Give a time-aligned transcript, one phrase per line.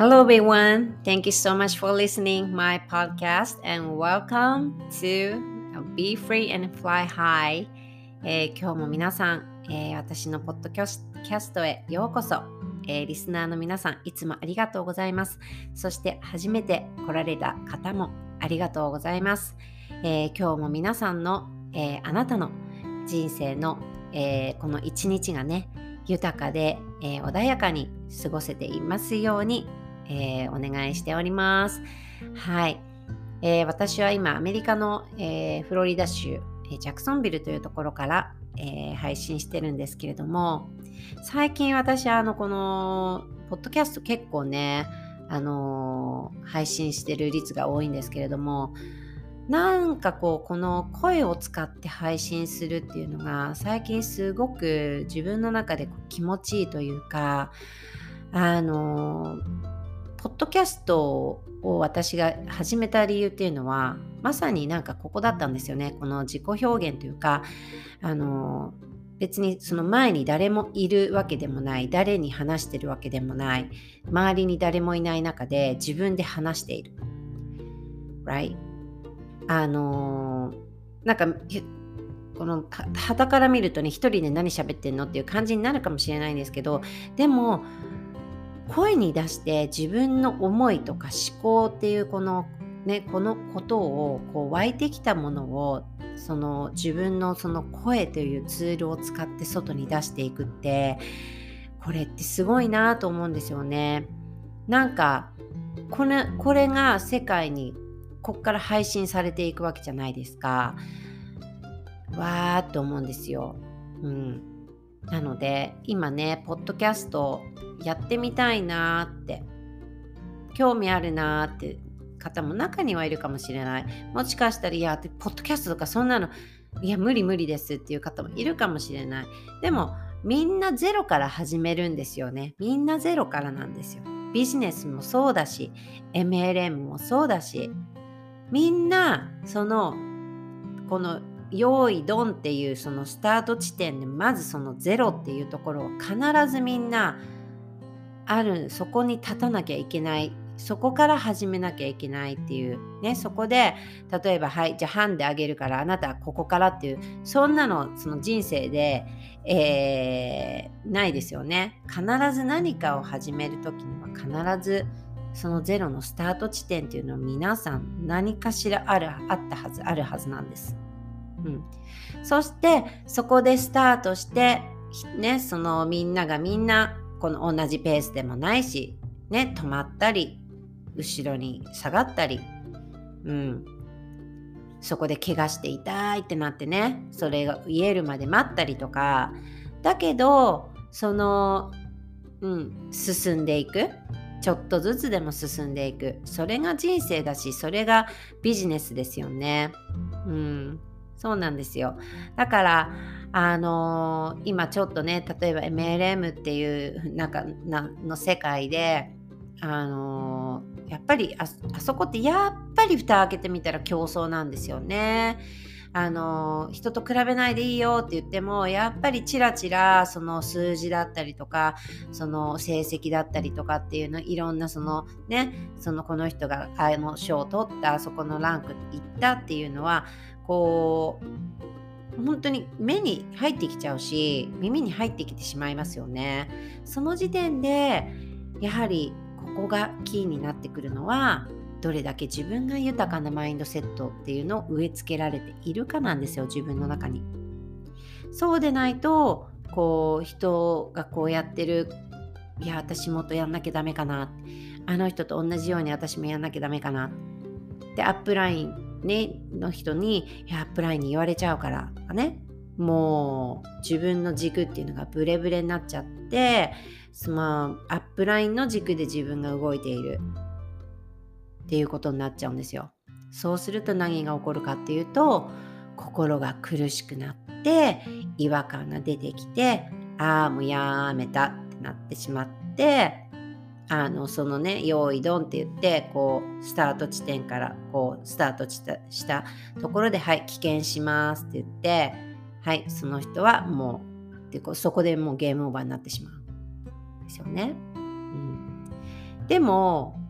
[0.00, 0.96] Hello everyone.
[1.04, 5.36] Thank you so much for listening my podcast and welcome to
[5.94, 7.66] Be Free and Fly High、
[8.24, 12.36] えー、今日も皆さん、えー、私のポッドキャストへようこそ、
[12.88, 15.38] えー、リスナーの皆さんいつもありがとうございます。
[15.74, 18.08] そして初めて来られた方も
[18.40, 19.54] ありがとうございます、
[20.02, 22.50] え今日も皆さんの、えあなたの
[23.06, 23.78] 人生の、
[24.14, 25.68] えこの一日がね
[26.06, 27.90] 豊かで、え穏やかに
[28.22, 29.68] 過ごせていますように、
[30.10, 31.80] えお願いしております。
[32.34, 32.80] はい、
[33.42, 36.40] え私は今アメリカの、えフロリダ州
[36.72, 40.70] えジャクソンビルというところから、え、配信してるんですけれども
[41.22, 44.86] 最近私あのこのポッドキャスト結構ね
[45.28, 48.74] あの、配信してる率が多いんですけれども
[49.48, 57.50] なんかこうこの声を使って配信するっていうのが最近すごく自分の中で気持ちいいというか
[58.32, 59.38] あの
[60.22, 65.96] ポッドキャストを私が始めた理由っていうのはまさになんかここだったんですよね。
[65.98, 67.42] この自己表現というか
[68.02, 68.74] あの
[69.18, 73.70] 別にその前に誰もいるわけでもない誰に話してるわけでもない
[74.06, 76.92] 周りに誰もいない中で自分で話している。
[78.24, 78.56] Right?
[79.48, 80.52] あの
[81.02, 81.28] なんか
[82.36, 86.82] この旗から見るとね一人で何喋ってんのっていう感じになるかもしれないんですけど
[87.16, 87.64] でも
[88.70, 92.46] 声に出して自分の思いとか思考っていうこの
[92.86, 95.82] ねこのことをこう湧いてきたものを
[96.16, 100.98] その自分のその声というツールを使って外に出していくって
[101.84, 104.06] これってすごいなと思うんですよね。
[104.68, 105.30] なんか
[105.90, 107.74] これこれが世界に
[108.22, 110.76] こっから配信されていくわけじゃないですか。
[112.16, 113.56] わーっと思うんですよ。
[114.02, 114.49] うん。
[115.04, 117.42] なので今ねポッドキャスト
[117.82, 119.42] やってみたいなって
[120.54, 121.78] 興味あるなって
[122.18, 123.86] 方も中にはいるかもしれない。
[124.12, 126.28] もしかしたらいやポッドキャストとかそんなの
[126.82, 129.26] いや無理無理ですっていう方もいるかもしれない。
[129.62, 132.54] でもみんなゼロから始めるんですよね。
[132.58, 134.02] みんなゼロからなんですよ。
[134.34, 135.72] ビジネスもそうだし
[136.12, 137.70] MLM もそうだし
[138.52, 139.94] みんなその
[140.88, 141.20] この
[141.50, 146.14] 用意ドンっていうそのスタート地点でまずそのゼロっていうところを必
[146.50, 147.18] ずみんな
[148.26, 148.70] ある。
[148.70, 150.32] そこに立たなきゃいけない。
[150.56, 152.78] そこから始めなきゃいけないっていう。
[153.02, 153.74] ねそこで
[154.22, 156.98] 例えばはいじゃあハンであげるからあなたはここからっていう。
[157.24, 159.04] そんなのその人生で、
[159.44, 161.80] えー、ないですよね。
[161.88, 162.02] 必
[162.32, 164.86] ず何かを始める時には必ず
[165.32, 170.76] そのゼロのスタート地点っていうのは皆さん何かしらあるあったはずあるはずなんです。
[171.44, 171.64] うん、
[172.22, 174.62] そしてそこでスタートして
[175.16, 178.98] ねそのみんながみんなこの同じペースでもないし
[179.30, 180.38] ね止まったり
[180.96, 182.40] 後ろに下がったり、
[183.24, 183.64] うん、
[184.80, 189.32] そこで怪我して痛いってなってねそれが癒えるまで待ったりとか
[189.82, 191.70] だけどその、
[192.40, 193.90] うん、進んでいく。
[194.42, 196.18] ちょっとずつでも進んでいく。
[196.24, 198.06] それが人生だしそれが
[198.42, 199.70] ビジネスですよね。
[200.26, 200.80] うん。
[201.20, 201.98] そうなんですよ
[202.34, 202.90] だから
[203.32, 209.12] あのー、今ちょっとね例えば MLM っていうなんかなの世界で
[209.60, 215.38] あのー、やっぱりあそこってやっぱり蓋開けてみたら競争なんですよね。
[215.92, 221.74] あの人と比べないでいいよって言ってもやっぱりチラチラその数字だったりとか
[222.12, 230.06] その成績だったりとかっていうのいろんなそのねそのこの人があの賞を取ったそこのランクいったっていうのは
[230.50, 231.20] こ
[232.18, 236.48] う本当に目に入ってきちゃうし耳に入ってきてしまいますよね。
[236.84, 238.12] その時点で
[238.60, 239.12] やはり
[239.54, 241.46] ここがキーになってくるのは
[241.80, 247.22] どれだけ自分が豊かなマインドセットっていうのを植え付けられているかなんですよ自分の中に。
[248.32, 251.92] そうでないとこう人がこうやってる
[252.60, 254.32] いや私もっとやんなきゃダメかな
[254.86, 257.12] あの人と同じように私もやんなきゃダメかな
[257.94, 262.38] でアップライン、ね、の人にいやプライに言われちゃうからね
[262.76, 266.72] もう自分の軸っていうのがブレブレになっちゃって
[267.12, 270.20] そのアップラインの軸で自分が動いている
[271.64, 272.92] っていうことになっちゃうんですよ。
[273.30, 275.50] そうすると何が起こるかっていうと
[275.96, 278.02] 心が苦しくなって
[278.38, 279.84] 違和感が出てきて
[280.18, 283.29] ああもうやめたってなってしまって
[283.92, 289.44] あのそのね用意ドンって言ってこうスタート地点からこうスタートした
[289.80, 292.14] ところではい棄権しますって言って
[292.62, 294.02] はいその人はも
[294.48, 296.34] うでこうそこでもうゲームオーバーになってしまう
[297.24, 297.74] ですよね。
[297.96, 298.86] うん、
[299.48, 300.20] でも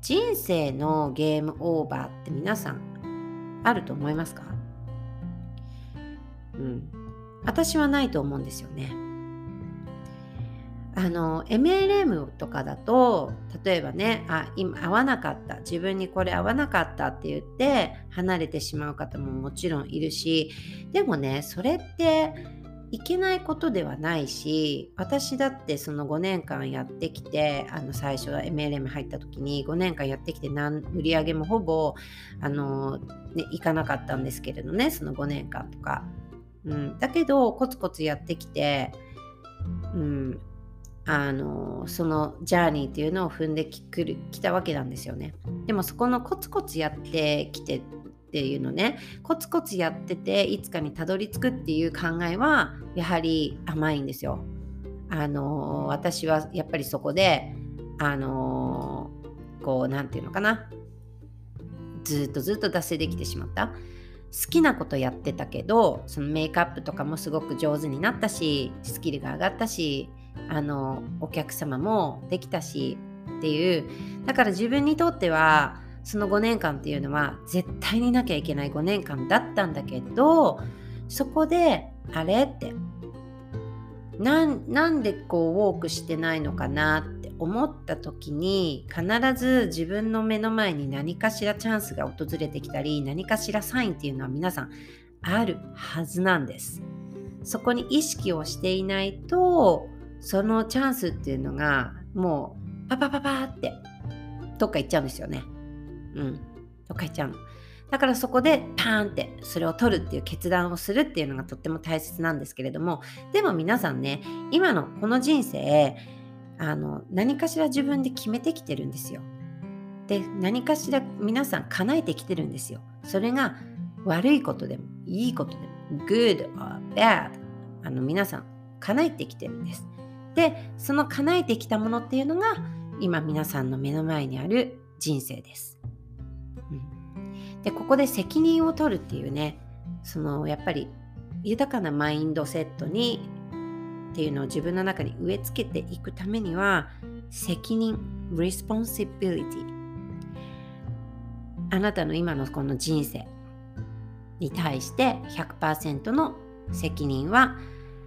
[0.00, 4.44] 人生のゲームオーバーって皆さんあると思いますか？
[6.54, 6.90] うん
[7.44, 9.01] 私はないと思うんですよね。
[10.94, 13.32] あの MLM とかだと
[13.64, 20.50] 例えばねあ今合わなかった自分にこれ合わなかったって言って離れてしまう方ももちろんいるし
[20.92, 22.34] でもねそれって
[22.90, 31.94] いけないことではないし私だってその5年間やってきてあの最初は MLM 入った時に5年間やってきて何売り上げもほぼ
[32.42, 36.04] あの、ね、いかなかったんですけれどねその5年間とか、
[36.66, 38.92] うん、だけどコツコツやってきて、
[39.94, 40.40] うん、
[41.04, 45.34] あのそのジャーニーっていうのを踏んできくるきたわけなんですよね。
[45.66, 47.82] でもそこのコツコツやってきてっ
[48.30, 54.44] ていうのねコツコツやってていつかにたどり着くっていう考えはやはり甘いんですよ。
[55.10, 57.54] あの私はやっぱりそこで
[57.98, 59.10] あの
[59.62, 60.68] こう何て言うのかな
[62.04, 63.72] ずっとずっと達成できてしまった。
[64.32, 70.08] 好きなことやってたけどそのメイクアップとかもすごく上手になったしスキルが上がったし
[70.48, 72.98] あのお客様もできたし
[73.38, 73.84] っていう
[74.26, 80.60] だから自分にとってはその5年間っていうのは絶対になきゃいけない5年間だったんだけど
[81.08, 82.74] そこであれって
[84.18, 89.04] なんでこうウォークしてないのかなって思った時に必
[89.34, 94.70] ず自分の目の前に何かしらチャンスが訪れてきたり何かしらサインっていうのは皆さん
[95.22, 96.82] あるはずなんです。
[97.42, 99.88] そこに意識をしていないと
[100.22, 103.72] そのチャンスっていうのがもうパパパパって
[104.58, 105.42] どっか行っちゃうんですよね。
[106.14, 106.36] うん。
[106.88, 107.34] どっか行っちゃうの。
[107.90, 113.02] だからそこでパーンってそれを取るっていう決断をするっていうのがとっても大切なんですけれども
[113.34, 115.94] でも皆さんね今のこの人生
[116.58, 119.20] あの何かしら自分で決めてきてるんですよ。
[120.06, 122.80] で何かしら皆さん叶えてきてるんですよ。
[123.04, 123.56] それが
[124.04, 127.30] 悪いことでもいいことでも good or bad
[127.84, 128.44] あの皆さん
[128.80, 129.91] 叶えてきてるんです。
[130.34, 132.56] でその叶えてきたものっていうのが
[133.00, 135.78] 今皆さんの目の前にある人生です。
[136.70, 139.58] うん、でここで責任を取るっていうね
[140.02, 140.88] そのやっぱり
[141.42, 143.28] 豊かなマインドセットに
[144.12, 146.90] っていうのを自分の中に植え付けていくためには
[147.30, 147.98] 責任
[148.32, 149.66] responsibility
[151.70, 153.26] あなたの今のこの人生
[154.38, 156.36] に対して100%の
[156.70, 157.56] 責任は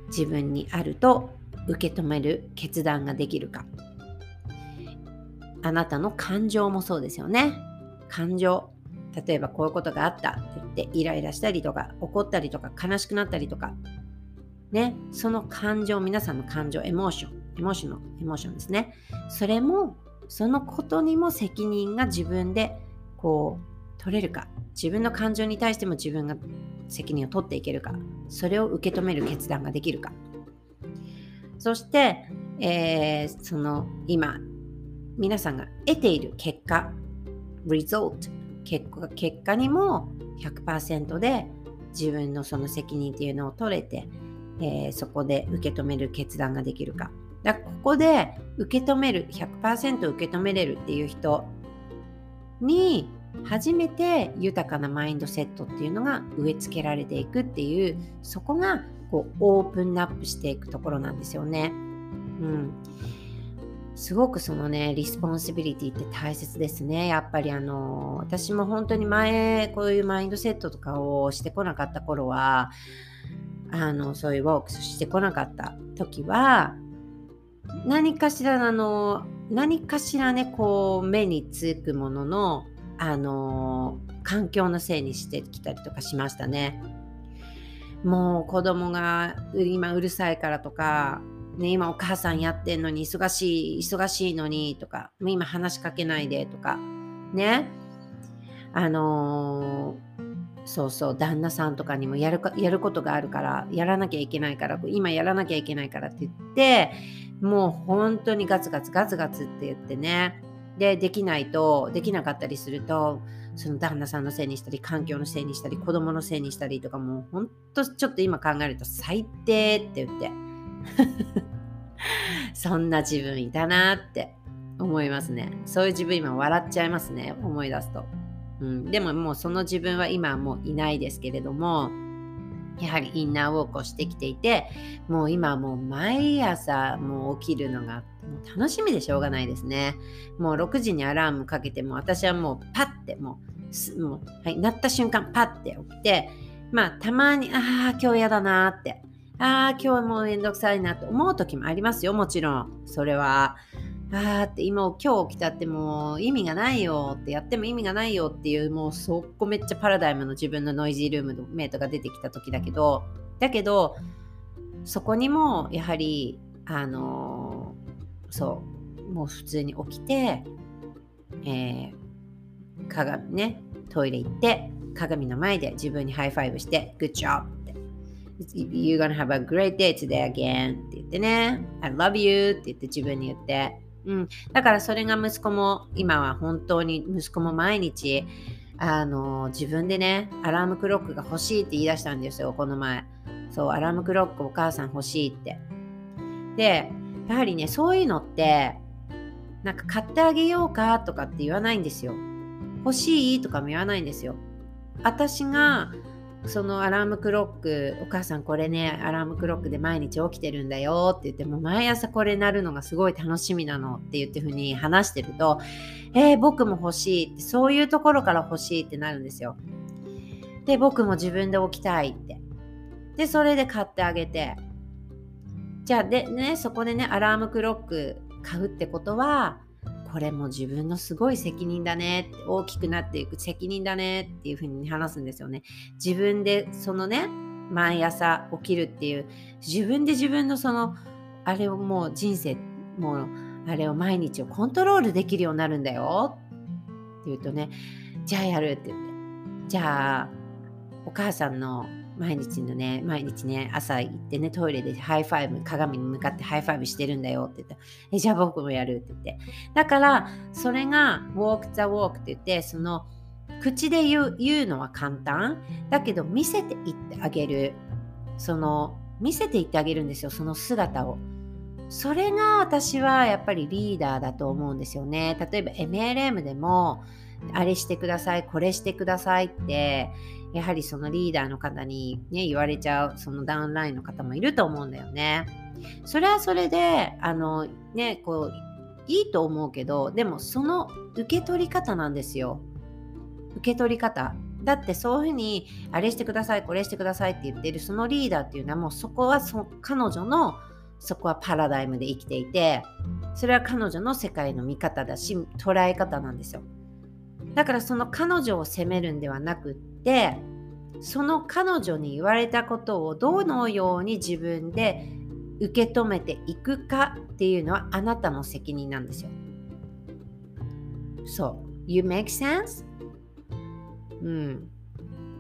[0.07, 1.31] 自分にあると
[1.67, 3.65] 受け止める決断ができるか。
[5.61, 7.53] あなたの感情もそうですよね。
[8.07, 8.69] 感情。
[9.25, 13.73] 例えばこういうことがあったって言ってイライラしたりとか怒ったりとか悲しくなったりとか。
[14.71, 14.95] ね。
[15.11, 18.93] その感情皆さんの感情エモーションエモーションのエモーションですね。
[19.29, 19.97] それも
[20.27, 22.77] そのことにも責任が自分で
[23.17, 24.47] こう取れるか。
[24.75, 26.35] 自分の感情に対しても自分が
[26.89, 27.93] 責任を取っていけるか。
[28.27, 30.11] それを受け止める決断ができるか。
[31.65, 32.27] そして、
[32.59, 34.37] えー、その今
[35.17, 36.93] 皆さんが得ている結果
[37.65, 38.29] result
[38.63, 40.09] 結果結果にも
[40.43, 41.47] 100%で
[41.89, 44.07] 自分のその責任っていうのを取れて、
[44.61, 47.09] えー、そこで受け止める決断ができるか。
[47.41, 51.45] だここで受け止める100%受け止めれるっていう人
[52.61, 53.09] に
[53.43, 61.71] 初めて豊かなマインドセットっていうのが植え付けられていくっていうそこがこうオープンアップしていくところなんですよね。
[61.73, 62.73] うん。
[63.95, 67.07] すごくそのね、 responsibility って大切ですね。
[67.07, 72.71] やっぱりあの、私も本当に前、こういうマインドセットとかをしてこなかった頃は、
[73.71, 76.75] あの、そういう works してこなかった時は、
[77.85, 82.65] 何かしらあの、何かしらね、こう、目につくものの、
[82.97, 86.81] あの、環境のせいにしてきたりとかしましたね。
[88.03, 91.21] もう子供が今うるさいからとか、
[91.57, 96.77] ね、今お母さんやってんのに忙しい、忙しいのにとか、もう今話しかけないでとか、
[97.33, 97.67] ね。
[98.73, 106.91] あのー、そうそう、旦那さんとかにもやるかやることがあるから、やらなきゃいけないから、今やらなきゃいけないからって言って、
[107.41, 110.43] もう本当にガツガツガツガツって言ってね。
[110.77, 113.21] で、できないと、できなかったりすると、
[113.55, 120.31] その旦那さんのせいにしたり、環境のせいにしたり、子供のせいにしたりとか、もうほんとちょっと今考えると最低って言って。
[122.53, 124.35] そんな自分いたなって
[124.79, 125.51] 思いますね。
[125.65, 127.35] そういう自分今笑っちゃいますね。
[127.41, 128.05] 思い出すと。
[128.61, 131.89] うん、でももうその自分は今はもういないですけれども、
[132.79, 134.67] やはりインナーウォークをしてきていて
[135.07, 138.03] もう今もう毎朝もう起きるのが
[138.57, 139.95] 楽しみでしょうがないですね。
[140.39, 143.39] もう6時にアラームかけても私はもうパッても
[143.97, 146.29] うもう、はい、鳴った瞬間パッて起きて
[146.71, 149.01] まあたまにああ今日嫌だなって
[149.37, 152.81] ああ今日もうめんどくさいなと思う時もありますよもちろん。
[152.85, 153.57] それは
[154.15, 163.03] あーって今今日起きたってもう意味がないよってやっても意味がないよっていうもうそこめっちゃパラダイムの自分のノイジールームのメイトが出てきた時だけど
[163.41, 163.97] だけど
[164.85, 168.63] そこにもやはりあのー、そ
[168.97, 170.43] うもう普通に起きて、
[171.43, 171.93] えー、
[172.87, 177.75] 鏡ねトイレ行って鏡の前で自分に high five して「Good job」って。
[178.53, 181.65] You're gonna have a great day today again って言ってね。
[181.81, 183.84] I love you って言って自分に言って。
[184.05, 188.25] うん、だからそれが息子も今は本当に息子も毎日
[188.77, 193.05] あの自分でね alarm clock が欲しいって言い出したんですよこの前。
[193.51, 195.57] そう alarm clock お母さん欲しいって。
[196.57, 196.91] で
[197.27, 198.77] やはりねそういうのって
[199.63, 202.13] なんか買ってあげようかとかって言わないんですよ。
[202.79, 204.35] 欲しいとかも言わないんですよ。
[205.03, 205.91] 私が
[206.47, 215.59] そのアラームクロック、お母さんこれね、アラームクロックで毎日起きてるんだよって言って、も毎朝これ鳴るのがすごい楽しみなのって言ってふうに話してると、
[216.13, 219.55] えー、僕も欲しいって、そういうところから欲しいってなるんですよ。
[220.65, 222.39] で、僕も自分で起きたいって。
[223.17, 224.55] で、それで買ってあげて。
[225.83, 229.59] じゃあ、でね、そこでね、アラームクロック買うってことは、
[230.15, 232.31] これも自分のすごい責任だね。
[232.47, 235.61] 大きくなっていく責任だねっていうふうに話すんですよね。
[236.01, 237.27] 自分でそのね
[237.69, 239.25] 毎朝起きるっていう
[239.59, 240.95] 自分で自分のその
[241.43, 242.55] あれをもう人生
[242.97, 243.27] もう
[243.67, 246.37] あれを毎日をコントロールできるようになるんだよ。
[247.21, 247.69] って言うとね
[248.23, 249.67] じゃあやるって言って。
[249.67, 250.29] じゃあ
[251.05, 257.81] お母さんの毎日のね、毎日ね、朝行ってね、トイレで high five、鏡に向かって high five してるんだよって言ったら、
[258.11, 259.39] え、じゃあ僕もやるって言って。
[259.73, 263.05] だから、それが walk the walk って言って、その、
[263.61, 265.61] 口で言う言うのは簡単。
[265.89, 267.73] だけど見せていってあげる。
[268.37, 271.17] その見せていってあげるんですよその姿を。
[271.87, 275.37] それが私はやっぱりリーダーだと思うんですよね。
[275.51, 277.03] 例えば MLM でも
[277.53, 280.09] あれしてくださいこれしてくださいって
[280.53, 285.45] やはりそのリーダーの方に、ね、言われちゃうそのダウンラインの方もいると思うんだよね。
[286.05, 288.53] それはそれであのねこう
[289.07, 292.61] いいと思うけどでもその受け取り方なんですよ。
[293.57, 294.33] 受け取り方。
[294.63, 300.55] だってそういうふうにあれしてくださいこれしてくださいって言ってるそのリーダーっていうのはもうそこはそ彼女の
[300.99, 302.81] そこはパラダイムで生きていて
[303.35, 306.63] それは彼女の世界の見方だし捉え方なんですよ。
[307.55, 310.37] だからその彼女を責めるんではなくって
[311.01, 315.09] その彼女に言われたことをどのように自分で
[315.59, 319.29] 受け止めていくかっていうのはあなたの責任なんですよ。
[321.25, 321.65] そう。
[321.87, 322.85] You make sense?
[324.21, 324.69] うん。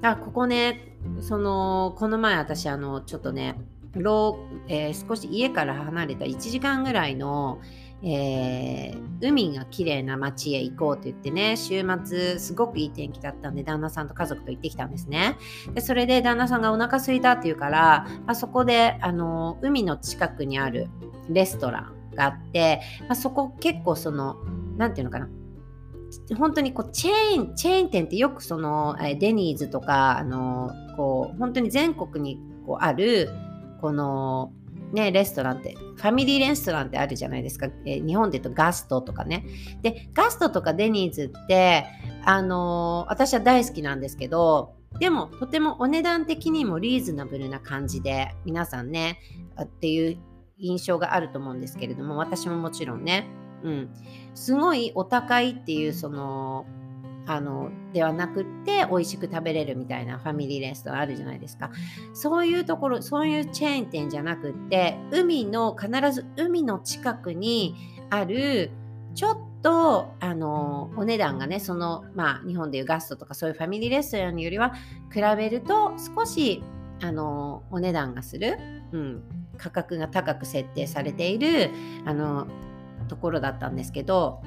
[0.01, 3.59] あ、ここね、その、この前私、あの、ちょっとね、
[4.67, 7.59] えー、少し家から離れた1時間ぐらいの、
[8.07, 15.37] えー、海が綺麗な街へ行こうと言ってね、週末すごくいい天気だったんで、旦那さんと家族と行ってきたんですね。
[15.73, 20.87] で、それで旦那さんがお腹空いたって言うから、あそこで、あの、海の近くにある
[21.29, 24.35] レストランがあって、まあ、そこ結構その、
[24.77, 25.27] なんていうのかな、
[26.37, 33.29] 本当にこうチェーンチェーン店ってよくそのデニーズとかあのこう本当に全国にこうある
[33.81, 34.53] この
[34.91, 37.67] ね、レストランって、ファミリーレストランってあるじゃないですか。
[37.85, 39.45] えー、日本で言うとガストとかね。
[39.81, 41.85] で、ガストとかデニーズって、
[42.23, 49.19] あのー、私は大好きなんですけど、でも、とてもお値段的にもリーズナブルな感じで、皆さんね、
[49.61, 50.17] っていう
[50.57, 53.27] 印象があると思うんですけれども、私ももちろんね、
[53.63, 53.89] うん、
[54.33, 56.65] すごいお高いっていう、その、
[57.27, 61.71] あのではなくって美味しく食べれるみたいなファミリーレストランあるじゃないですか。
[62.13, 67.75] そういうところそういうチェーン店じゃなくって海の必ず海の近くに
[68.09, 68.71] ある
[69.15, 74.73] ちょっとあのお値段がねそのまあ日本でいうガストとかそういうファミリーレストランよりは
[75.11, 76.61] 比べると少し
[77.01, 78.57] あのお値段がする、
[78.91, 79.23] うん、
[79.57, 81.71] 価格が高く設定されている
[82.05, 82.47] あの
[83.07, 84.41] ところだったんですけど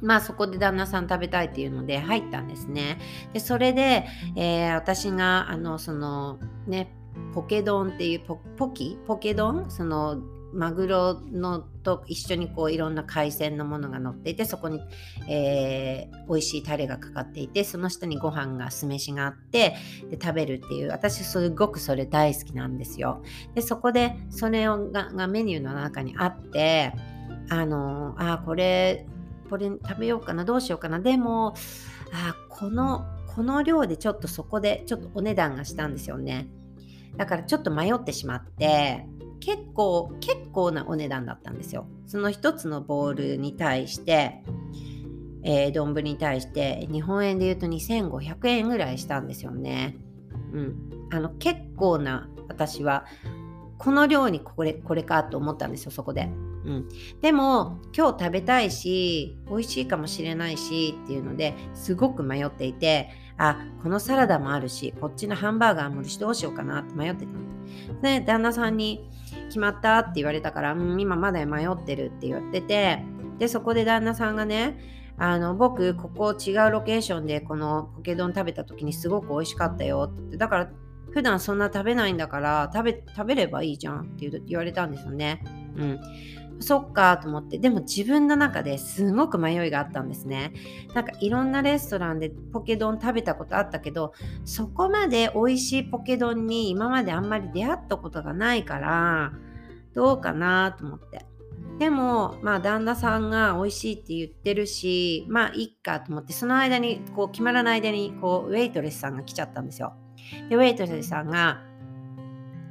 [0.00, 2.98] まあそこで旦那さん食べたいっていうので入ったんですね。
[3.32, 6.94] で、それで、えー、私があのそのね、
[7.34, 8.98] ポケドンっていうポポキ？
[9.06, 10.20] ポケドンその
[10.52, 14.80] マグロのと一緒にこういろんな海鮮のものが乗っていてそこに、
[15.28, 19.76] えー、美味しいタレがかかっていてその下にご飯が酢飯があって
[20.10, 23.22] で食べるっていう私すごくそれ大好きなんですよ。
[23.54, 24.78] でそこでそれが
[25.12, 26.94] がメニューの中にあって
[27.48, 29.06] あのあこれ
[29.50, 31.54] これ食べようかなどうしようかなでも
[32.12, 36.48] あこのこの量でちょっとそこでちょっとお値段がしたんですよね。
[37.16, 39.06] だからちょっと迷ってしまって
[39.40, 41.86] 結構結構なお値段だったんですよ。
[42.06, 44.44] その一つのボールに対して
[45.42, 49.96] えー、丼に対して日本円で言うと2500円ぐらいしたんですよね。
[50.52, 53.06] うん、あの結構な私は
[53.78, 56.28] この量にこれこれかと思ったんですよそこで。
[56.64, 56.88] うん、
[57.22, 67.30] でも今日食べたいし美味しいかもしれないしっていうのですごく迷っていてあこのサラダもあるしこっちのハンバーガーもあるしどうしようかなって迷ってた
[68.02, 69.08] で旦那さんに
[69.46, 69.98] 決まった？
[70.00, 73.02] って言われたから、うん、今まだ迷ってるって言ってて
[73.38, 74.78] でそこで旦那さんがね
[75.16, 80.70] あの僕ここ違うロケーションでこのポケ丼食べた時にすごく美味しかったよってだから
[81.12, 85.42] 普段そんな食べないんだから食べ食べればいいじゃんって言われたんですよね。
[85.76, 86.00] うん。
[86.60, 87.58] そっかと思って。
[87.58, 90.52] でも自分の中ですごく迷いがあったんですね。
[90.94, 94.12] なんかいろんなレストランでポケ丼食べたことあったけど
[94.44, 99.32] そこまで美味しいポケ丼に今まであんまり出会ったことがないから
[99.94, 101.24] どうかなと思って。
[101.78, 109.94] でもまあ旦那さんが美味しいって言ってるしまあいっかと思ってその間にこう決まらない間にこうウェイトレスさんが来ちゃったんですよ。
[110.50, 111.69] でウェイトレスさんが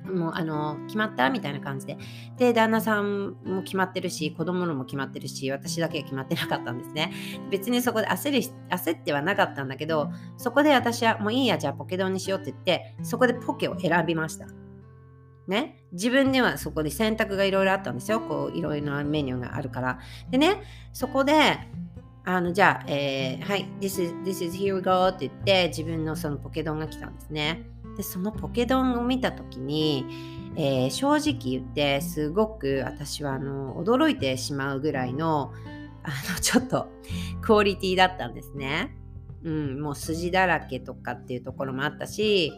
[0.10, 1.30] もうあの決まった？
[1.30, 1.98] みたいな感じで
[2.38, 7.14] で旦那さんも決まってるし子供のも決まってるし私だけは決まってなかったんですね
[7.52, 14.48] 別にそこで焦り焦ってはなかったんだけどそこで私はもういいやじゃあポケ丼にしようって言ってそこでポケを選びました
[15.48, 18.22] ね、自分ではそこで選択がいろいろあったんですよ。
[18.22, 20.00] こういろいろなメニューがあるから。
[20.30, 20.62] でね、
[20.94, 21.58] そこで、
[22.24, 27.64] あのじゃあ、えー、はい、this is, this is here we go って言って自分のそのポケ丼が来たんですね。
[28.00, 30.06] でそのポケ丼を見た時に、
[30.56, 35.52] えー、正直言ってすごく私はあの驚いてしまうぐらいの
[36.04, 36.88] あの ちょっと
[37.42, 38.96] クオリティだったんですね。
[39.44, 42.54] うん、もう筋だらけとかっていうところもあったし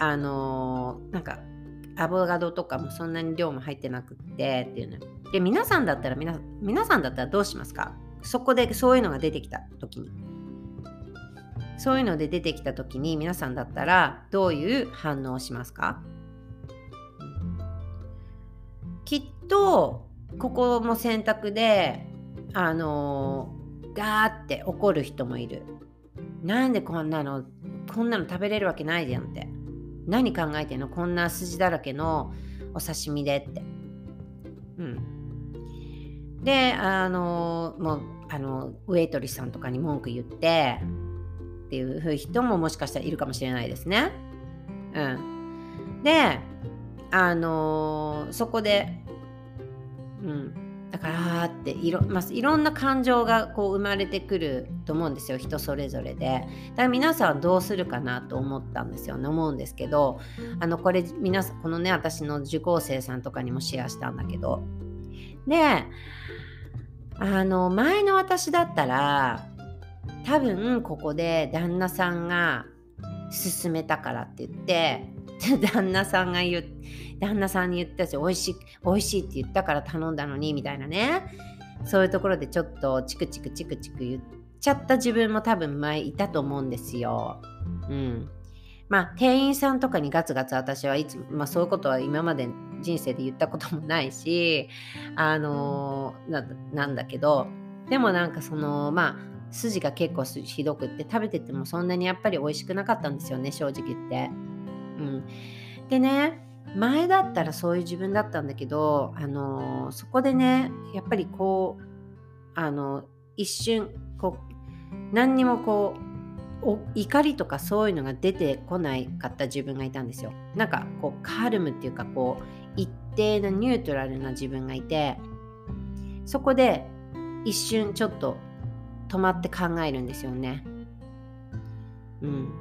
[0.00, 1.38] あのー、なんか
[1.96, 5.32] アボカドとかもそんなに量も入ってなくってっていうの。
[5.32, 7.94] で皆さんだったら皆皆さんだったらどうしますか？
[8.20, 10.33] そこでそういうのが出てきた時に。
[11.76, 16.02] そういうので出てきた時に皆さんだったらどういう反応をしますか？
[19.04, 20.08] きっと
[20.38, 22.06] ここも選択で
[22.52, 23.54] あの
[23.94, 25.62] ガーって怒る人もいる。
[26.42, 27.44] なんでこんなの
[27.94, 29.48] こんなの食べれるわけないじゃんって。
[30.06, 30.88] 何考えてんの？
[30.88, 32.34] こんな筋だらけの
[32.74, 33.62] お刺身でって。
[34.76, 36.42] うん。
[36.42, 40.78] で、あの、もう、あの、ウェイトリスさんとかに文句言って、
[41.74, 44.12] っていう人ももしかしたらいるかもしれないですね。
[44.94, 46.02] うん。
[46.04, 46.38] で、
[47.10, 49.02] あのー、そこで、
[50.22, 50.54] うん。
[50.92, 60.20] だからっていろ,、まあ、いろんな感情がこう生まれてくると思うんですよ人それぞれでだから皆さんどうするかなと思ったんですよね思うんですけど
[60.60, 64.62] あのこれ皆さんこのね私の受講生さんとかにもシェアしたんだけど
[65.48, 65.82] で
[67.18, 69.48] あの前の私だったら
[70.24, 72.66] 多分ここで旦那さんが
[73.62, 75.04] 勧めたからって言って
[75.72, 76.64] 旦那さんが言
[77.20, 81.26] 旦那さんに言ったし美味しい美味しいって言ったから頼んだのにみたいなね
[81.84, 84.22] そういうところでちょっとチクチクチクチク言っ
[84.60, 87.42] ちゃった自分も多分前いたと思うんですよ。
[87.90, 88.28] うん。
[88.88, 92.48] まあ店員さんとかにガツガツ私はいつも、まあ、そういうことは今まで
[92.80, 94.68] 人生で言ったこともないし
[95.16, 97.46] あのー、なんだけど
[97.88, 104.30] でもなんかそのまあ筋が結構ひどくって食べててもそんなにやっぱり美味しくなかったんですよね正直言って。
[104.98, 105.24] うん、
[105.88, 106.44] でね
[106.76, 111.82] 前だったらそういう自分だったんだけど、あのー、そこでねやっぱりこう
[112.56, 113.04] あの
[113.36, 115.94] 一瞬こう何にもこ
[116.64, 120.32] う怒りとかそういうのが出てこないかった自分がいたんですよ。
[120.56, 122.44] なんかこうカルムっていうかこう
[122.76, 125.16] 一定のニュートラルな自分がいて
[126.24, 126.86] そこで
[127.44, 128.36] 一瞬ちょっと
[129.14, 130.64] 止まって考えるんですよね。
[132.20, 132.52] うん。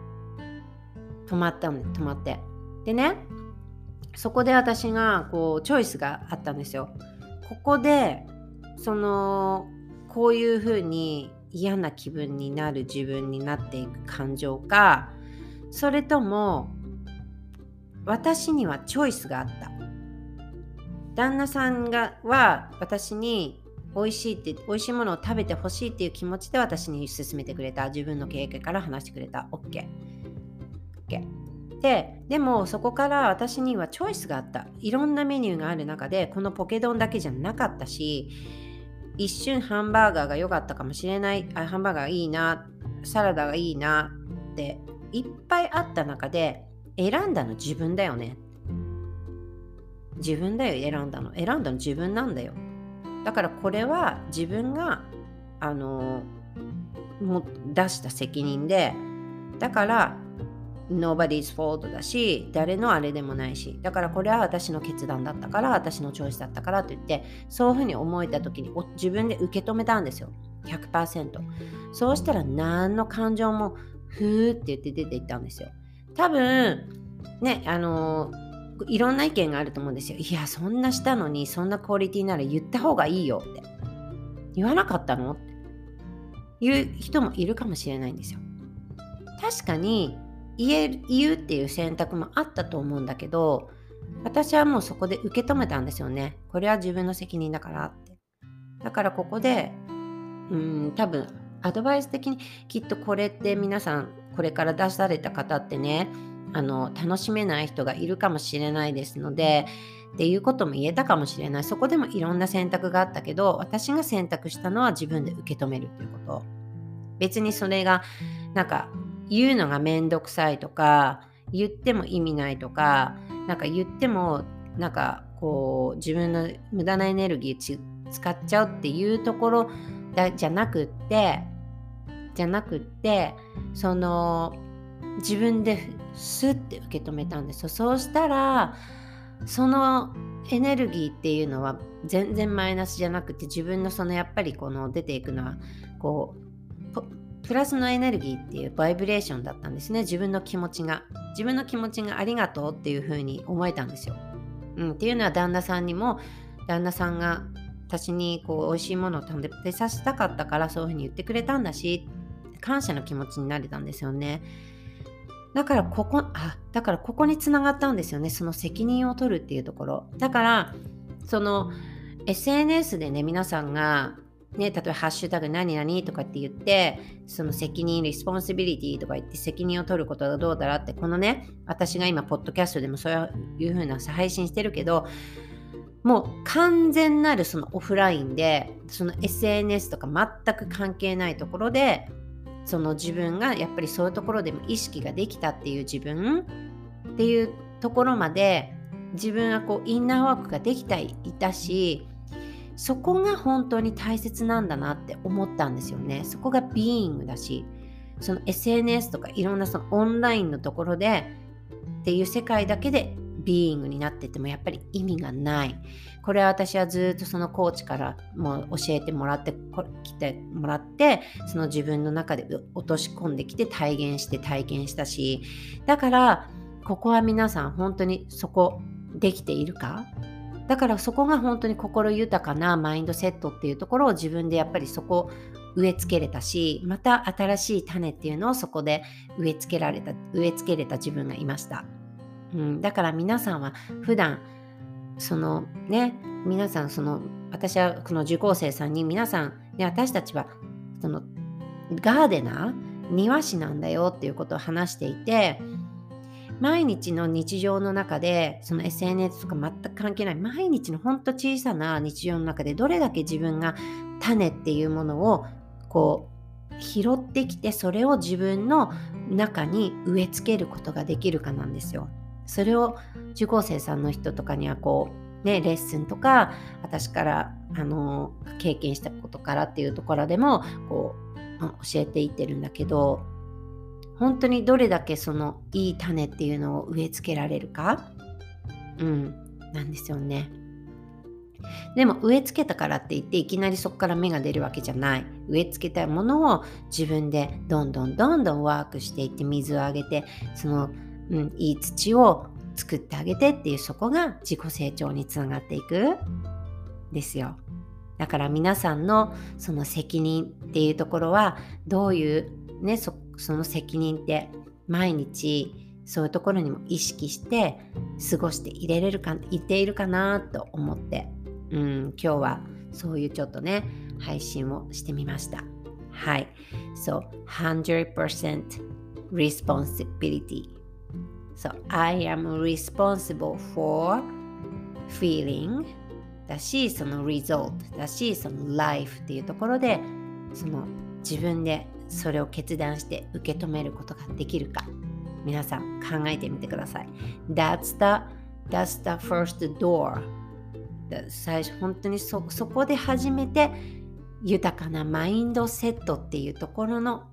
[1.26, 2.40] 止まったんで、止まって。
[2.86, 3.18] でね、
[4.16, 6.90] そこで私がこうチョイスがあったんですよ。
[7.50, 8.28] ここで
[8.78, 9.68] その
[10.10, 15.10] こういうふうに嫌な気分になる自分になっていく感情か
[15.72, 16.76] それとも
[18.06, 19.72] 私にはチョイスがあった。
[21.16, 23.63] 旦那さんがは私に
[23.96, 27.90] 美味しいって美味しいものを食べてほしいっていう気持ちで私に勧めてくれた。
[27.90, 29.48] 自分の経験から話してくれた。
[29.52, 29.88] OK,
[31.08, 31.44] OK
[31.82, 34.68] ででもそこから私にはチョイスがあった。
[34.80, 38.30] いろんなメニューがある中でこのポケ丼だけじゃなかったし
[39.18, 41.48] 一瞬ハンバーガーが良かったかもしれない。
[41.54, 42.68] あハンバーガーいいな。
[43.04, 44.12] サラダがいいな。
[44.54, 44.80] って
[45.12, 46.64] いっぱいあった中で
[46.98, 48.38] 選んだの自分だよね。
[50.18, 51.34] 自分だよ選んだの。
[51.36, 52.54] 選んだの自分なんだよ
[53.24, 55.02] だからこれは自分が
[55.60, 56.24] あの
[57.22, 58.94] も出した責任で
[59.60, 60.18] だから
[60.92, 70.30] nobody's fault だし誰のあれでもないしだからこれは私の決断だったから私のチョイスだったからと言ってそういうふうに思えた時に自分で受け止めたんですよ。
[70.66, 71.32] 100%
[71.94, 73.76] そうしたら何の感情も
[74.08, 75.70] ふーって言って出ていったんですよ。
[76.16, 76.90] 多分
[77.42, 78.32] ねあの
[78.88, 80.18] いろんな意見があると思うんですよ。
[80.18, 83.62] いや、そんなしたのに、そんなクオリティなら言った方がいいよって。
[84.56, 85.54] 言わなかったのって
[86.62, 88.40] 言う人もいるかもしれないんですよ。
[89.42, 90.18] 確かに
[90.58, 93.70] 言え言うっていう選択もあったと思うんだけど、
[94.24, 96.38] 私はもうそこで受け止めたんですよね。
[96.50, 98.14] これは自分の責任だからって。
[98.84, 99.72] だからここで、
[100.52, 101.28] うん、多分
[101.62, 106.10] アドバイス的にきっとこれって皆さんこれから出された方ってね
[106.54, 109.66] あの楽しめない人がいるかもしれないですので
[110.14, 111.64] っていうことも言えたかもしれない。
[111.64, 116.64] そこでもいろんな選択があったけど私が選択したのは自分で受け止めるっていうこと。
[117.20, 118.04] 別にそれが
[118.54, 118.90] なんか
[119.30, 123.16] 言うのがめんどくさいとか言っても意味ないとか
[123.48, 124.44] なんか言っても
[124.78, 127.80] なんかこう自分の無駄なエネルギー
[128.12, 129.72] 使っちゃうっていうところ
[130.16, 131.40] だじゃなくって
[132.36, 133.34] じゃなくって
[133.74, 134.54] その
[135.18, 137.70] 自分でスッて受け止めたんですよ。
[137.70, 138.76] そうしたら
[139.46, 140.14] その
[140.50, 145.58] エネルギーっていうのは全然マイナスじゃなくて自分のそのやっぱりこの出ていくのは
[146.00, 146.44] こう
[147.48, 150.02] プラスのエネルギーっていうバイブレーションだったんですね。
[150.02, 151.04] 自分の気持ちが。
[151.32, 154.16] 自分の気持ちがありがとうっていう風に思えたんですよ、
[154.78, 156.20] うん、っていうのは旦那さんにも
[156.68, 157.44] 旦那さんが
[157.88, 162.08] 私にこう美味しいものを食べさせたかったからそういう風に言ってくれたんだし
[162.62, 164.42] 感謝の気持ちになれたんですよね。
[165.54, 168.30] だからここ、あ、だからここにつながったんですよね。
[168.30, 170.06] その責任を取るっていうところ。
[170.18, 170.76] だから、
[171.26, 171.72] その
[172.26, 174.16] SNS でね、皆さんが、
[174.58, 185.08] ね、例えばハッシュタグ何々とかって言って、その責任、 responsibility とか言って責任を取ることがどうたらって、このね、私が今、ポッドキャストでもそういうふうな配信してるけど、
[186.04, 190.08] もう完全なるそのオフラインで、その SNS とか
[190.46, 192.08] 全く関係ないところで、
[192.66, 196.46] その自分がやっぱりそういうところでも意識ができたっていう自分
[197.10, 198.74] っていうところまで
[199.14, 202.08] 自分はこう inner work ができていたし
[202.76, 206.24] そこが本当に大切なんだなって思ったんですよね。
[206.24, 207.66] そこがビーイングだし
[208.20, 211.26] その SNS とかいろんなそのオンラインのところで
[212.02, 215.80] っていう世界だけでビーイングになっててもやっぱり意味がない。
[216.24, 219.54] これは私はずっとそのコーチからも教えてもらって
[220.04, 225.44] きてもらってその自分の中で落とし込んできて体現して体験したし
[225.86, 226.50] だから
[226.86, 228.82] ここは皆さん本当にそこ
[229.16, 230.06] できているか？
[230.68, 235.30] だからそこが本当に心豊かなマインドセットっていうところを自分でやっぱりそこ
[235.76, 239.04] 植え付けれたしまた新しい種っていうのをそこで
[239.38, 241.84] 植え付けられた植え付けれた自分がいました、
[242.54, 244.40] うん、だから皆さんは普段
[245.18, 247.22] そのね皆さんその
[247.52, 250.48] 私はこの受講生さんに皆さん、ね、私たちは
[251.02, 251.22] その
[252.02, 255.60] ガーデナー庭師なんだよっていうことを話していて
[256.60, 263.76] 毎日の日常の中でその SNS とか全く関係ない毎日のほんと小さな日常の中でどれだけ自分が
[264.20, 265.46] 種っていうものを
[265.90, 266.30] こ
[266.72, 268.92] う拾ってきてそれを自分の
[269.30, 272.10] 中に植え付けることができるかなんですよ。
[272.46, 272.98] それを
[273.32, 275.10] 受講生さんの人とかにはこ
[275.44, 281.16] うねレッスンとか私からあの経験したことからっていうところでもこ
[281.62, 283.22] う教えていってるんだけど
[284.20, 288.12] 本当にどれだけそのいい種っていうのを植え付けられるか？
[289.00, 289.36] うん
[289.74, 290.50] なんですよね。
[291.96, 300.26] でも植え付けたからって言っていきなりそこから芽が出るわけじゃない植え付けたものを自分でどんどんどんどんワークしていって水をあげて
[300.56, 300.90] その
[301.34, 306.18] うん、いい土を作ってあげてっていうそこが自己成長につながっていく。
[307.14, 307.56] ですよ。
[308.18, 314.50] だから皆さんのその責任っていうところはどういうねその責任って
[314.88, 315.74] 毎日
[316.06, 317.80] そういうところにも意識して
[318.30, 321.28] 過ごしていれれるかいているかなと思って、
[321.72, 323.84] うん、今日はそういうちょっとね
[324.20, 325.64] 配信をしてみました。
[326.12, 326.48] はい。
[326.96, 328.64] So 100%
[329.32, 330.73] responsibility
[331.56, 334.22] So I am responsible for
[335.10, 335.86] feeling
[336.48, 340.00] だしその result だしその life っていうところで
[340.54, 340.86] その
[341.20, 344.86] 自分でそれを決断して受け止めることができるか
[345.46, 347.10] 皆さん考えてみてください。
[347.50, 348.24] That's the,
[348.70, 350.22] that's the first door.
[351.28, 353.70] 最初本当にそそこで初めて
[354.44, 357.24] 豊かなマインドセットっていうところの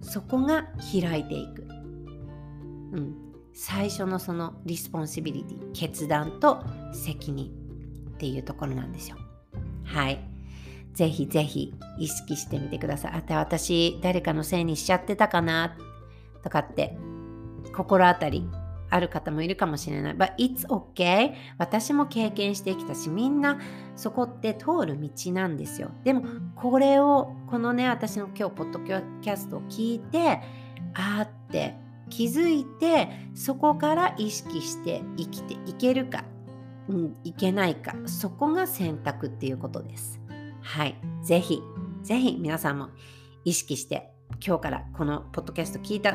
[0.00, 1.62] そこが開いていく、
[2.92, 3.27] うん、
[3.60, 7.50] 最初のその responsibility 決断と責任
[8.14, 9.16] っていうところなんですよ
[9.82, 10.20] はい
[10.94, 15.76] ぜひぜひ意識してみてくださいあと私誰かのせいにしちゃってたかな
[16.44, 16.96] とかって
[17.74, 18.48] 心当たり
[18.90, 20.16] ある方もいるかもしれない。
[20.16, 21.34] But it's okay.
[21.58, 23.58] 私も経験してきたし、みんな
[23.96, 25.90] そこって通る道なんですよ。
[26.04, 26.22] でも、
[26.56, 30.40] これを、このね、私の今日、ポッドキャストを聞いて、
[30.94, 31.76] あーって
[32.08, 36.24] 気づいて、そこから意識して生きていけるか、
[36.88, 40.20] うん、いけないか、そこが選択っていうことです。
[40.62, 40.96] はい。
[41.22, 41.60] ぜひ、
[42.02, 42.88] ぜひ皆さんも
[43.44, 44.10] 意識して、
[44.44, 46.14] 今日からこのポッドキャスト聞いた、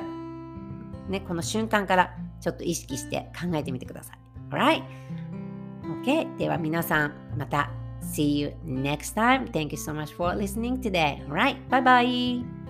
[1.09, 4.17] ね、この瞬間からちょっと意識して考えてみてください。
[4.51, 4.83] Alright?
[6.03, 6.37] OK?
[6.37, 9.49] では皆さん、また See you next time.
[9.51, 11.25] Thank you so much for listening today.
[11.27, 11.57] Alright?
[11.69, 12.62] Bye bye.